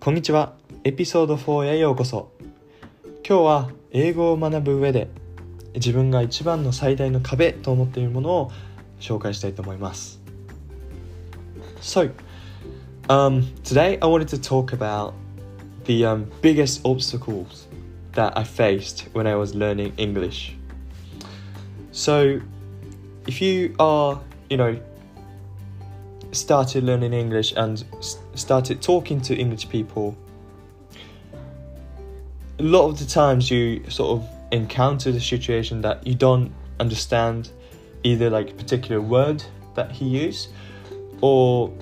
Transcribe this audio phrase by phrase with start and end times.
[0.00, 0.54] こんにちは。
[0.82, 2.32] エピソード4へようこそ。
[3.22, 5.10] 今日は英語を学ぶ上で
[5.74, 8.50] 自分が一番の最大の壁と思っているものを
[8.98, 10.18] 紹介したいと思います。
[11.82, 12.10] So,
[13.08, 15.12] um, today I wanted to talk about
[15.84, 17.68] the um, biggest obstacles
[18.14, 20.56] that I faced when I was learning English.
[21.92, 22.40] So,
[23.26, 24.80] if you are, you know,
[26.32, 27.84] started learning English and
[28.34, 30.16] started talking to English people,
[32.58, 37.50] a lot of the times you sort of encounter the situation that you don't understand
[38.02, 39.42] either like a particular word
[39.74, 40.48] that he used
[41.20, 41.72] or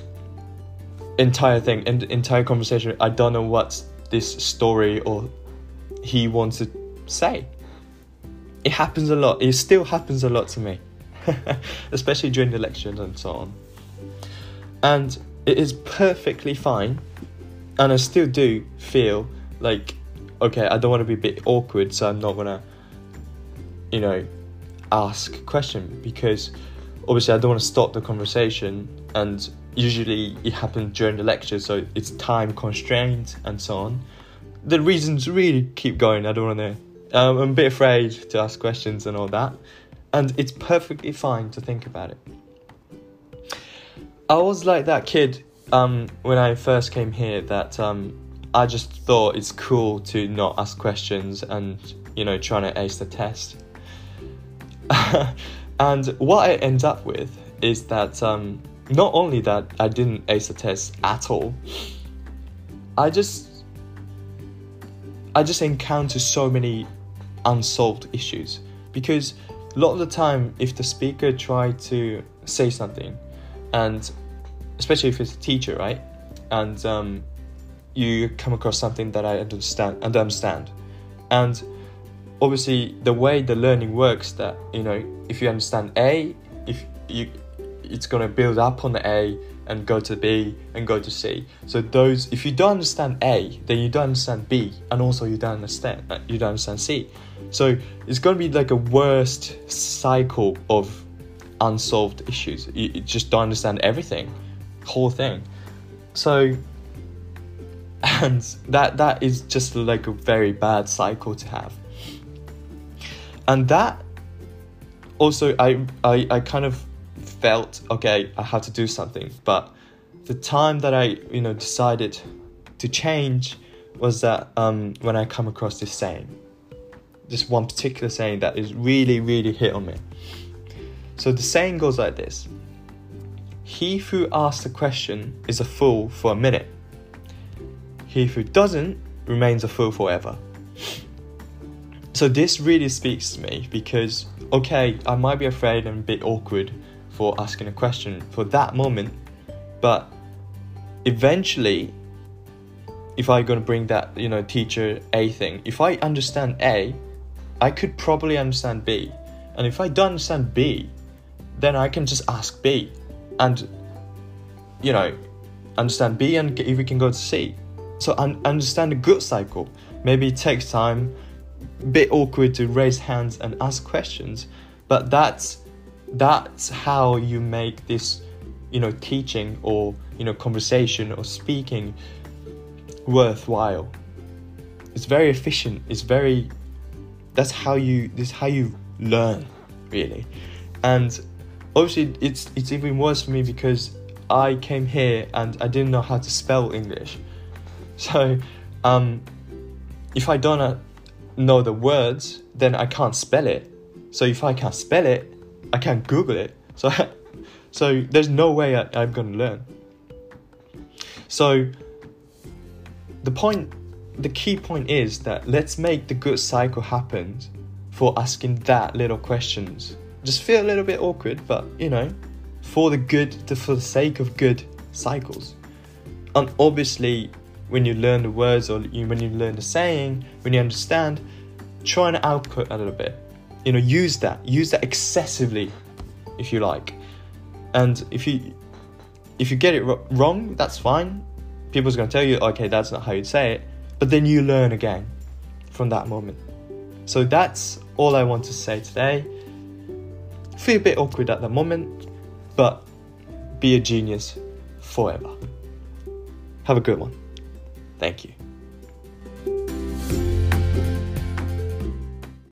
[1.19, 2.97] entire thing and entire conversation.
[3.01, 5.29] I don't know what this story or
[6.03, 6.71] he wants to
[7.07, 7.47] say.
[8.65, 9.43] It happens a lot.
[9.43, 10.81] It still happens a lot to me
[11.93, 13.53] especially during the lectures and so on
[14.83, 16.99] and it is perfectly fine.
[17.79, 19.29] And i still do feel
[19.61, 19.95] like
[20.43, 22.63] okay i don't want to be a bit awkward so i'm not gonna
[23.91, 24.25] you know
[24.91, 26.51] ask question because
[27.07, 28.89] obviously i don't want to stop the conversation.
[29.15, 34.01] And usually it happens during the lecture so it's time constrained and so on.
[34.65, 38.39] The reasons really keep going i don't want to um, i'm a bit afraid to
[38.39, 39.53] ask questions and all that.
[40.13, 42.38] And it's perfectly fine to think about it
[44.31, 48.15] I was like that kid um, when I first came here that um,
[48.53, 51.79] I just thought it's cool to not ask questions and
[52.15, 53.65] you know trying to ace the test.
[55.81, 60.49] and what I end up with is that um, not only that I didn't ace
[60.49, 61.55] the test at all,
[62.99, 63.65] I just
[65.35, 66.87] I just encounter so many
[67.47, 68.61] unsolved issues
[68.93, 69.33] because
[69.75, 73.17] a lot of the time if the speaker tried to say something
[73.73, 74.11] and
[74.79, 76.01] especially if it's a teacher, right?
[76.51, 77.25] And um,
[77.95, 80.71] you come across something that I understand and understand,
[81.31, 81.63] and
[82.41, 86.35] obviously the way the learning works, that you know, if you understand A,
[86.67, 87.31] if you,
[87.83, 91.47] it's gonna build up on the A and go to B and go to C.
[91.67, 95.37] So those, if you don't understand A, then you don't understand B, and also you
[95.37, 97.09] don't understand uh, you don't understand C.
[97.51, 97.77] So
[98.07, 101.05] it's gonna be like a worst cycle of
[101.61, 102.69] unsolved issues.
[102.75, 104.33] You, you just don't understand everything
[104.85, 105.43] whole thing.
[106.15, 106.57] So
[108.03, 111.73] and that that is just like a very bad cycle to have.
[113.47, 114.03] And that
[115.19, 116.85] also I I, I kind of
[117.17, 119.75] felt okay, I have to do something, but
[120.29, 122.21] the time that I, you know, decided
[122.79, 123.57] to change
[123.99, 126.29] was that um, when I come across this saying,
[127.29, 129.95] this one particular saying that is really, really hit on me.
[131.19, 132.49] So the saying goes like this
[133.69, 136.67] he who asks a question is a fool for a minute.
[138.07, 140.39] He who doesn't remains a fool forever.
[142.15, 144.25] So this really speaks to me because,
[144.55, 146.73] okay, I might be afraid and a bit awkward
[147.11, 149.13] for asking a question for that moment,
[149.83, 150.11] but
[151.05, 151.93] eventually,
[153.19, 156.95] if I'm gonna bring that, you know, teacher A thing, if I understand A,
[157.61, 159.13] I could probably understand B.
[159.57, 160.89] And if I don't understand B,
[161.61, 162.93] then I can just ask B
[163.41, 163.69] and
[164.83, 165.17] you know
[165.77, 167.55] understand B and if we can go to C.
[167.99, 169.69] So un- understand the good cycle.
[170.05, 171.15] Maybe it takes time,
[171.83, 174.47] a bit awkward to raise hands and ask questions,
[174.87, 175.59] but that's
[176.13, 178.23] that's how you make this,
[178.71, 181.95] you know, teaching or you know conversation or speaking
[183.07, 183.91] worthwhile.
[184.95, 185.83] It's very efficient.
[185.89, 186.49] It's very
[187.35, 189.47] that's how you this how you learn
[189.91, 190.27] really,
[190.83, 191.21] and
[191.79, 193.93] obviously it's it's even worse for me because
[194.29, 197.19] I came here and I didn't know how to spell English.
[198.01, 198.39] So
[198.85, 199.23] um,
[200.15, 200.79] if I don't
[201.37, 203.69] know the words, then I can't spell it.
[204.13, 205.35] So if I can't spell it,
[205.73, 206.55] I can't Google it.
[206.77, 206.91] So
[207.73, 209.65] so there's no way I, I'm gonna learn.
[211.27, 211.67] So
[213.25, 213.73] the point
[214.23, 217.39] the key point is that let's make the good cycle happen
[217.91, 222.11] for asking that little questions just feel a little bit awkward, but you know,
[222.63, 224.63] for the good, to, for the sake of good
[224.93, 225.55] cycles.
[226.35, 227.31] And obviously,
[227.69, 231.21] when you learn the words or you, when you learn the saying, when you understand,
[231.85, 233.19] try and output a little bit.
[233.65, 235.71] You know, use that, use that excessively,
[236.39, 236.95] if you like.
[237.75, 238.55] And if you
[239.39, 241.25] if you get it wrong, that's fine.
[241.71, 243.63] People's to tell you, okay, that's not how you'd say it.
[243.99, 245.07] But then you learn again
[245.71, 246.39] from that moment.
[247.05, 249.25] So that's all I want to say today.
[250.59, 252.09] Feel a bit awkward at the moment,
[252.57, 252.83] but
[253.61, 254.37] be a genius
[254.81, 255.31] forever.
[256.65, 257.15] Have a good one.
[257.99, 258.33] Thank you.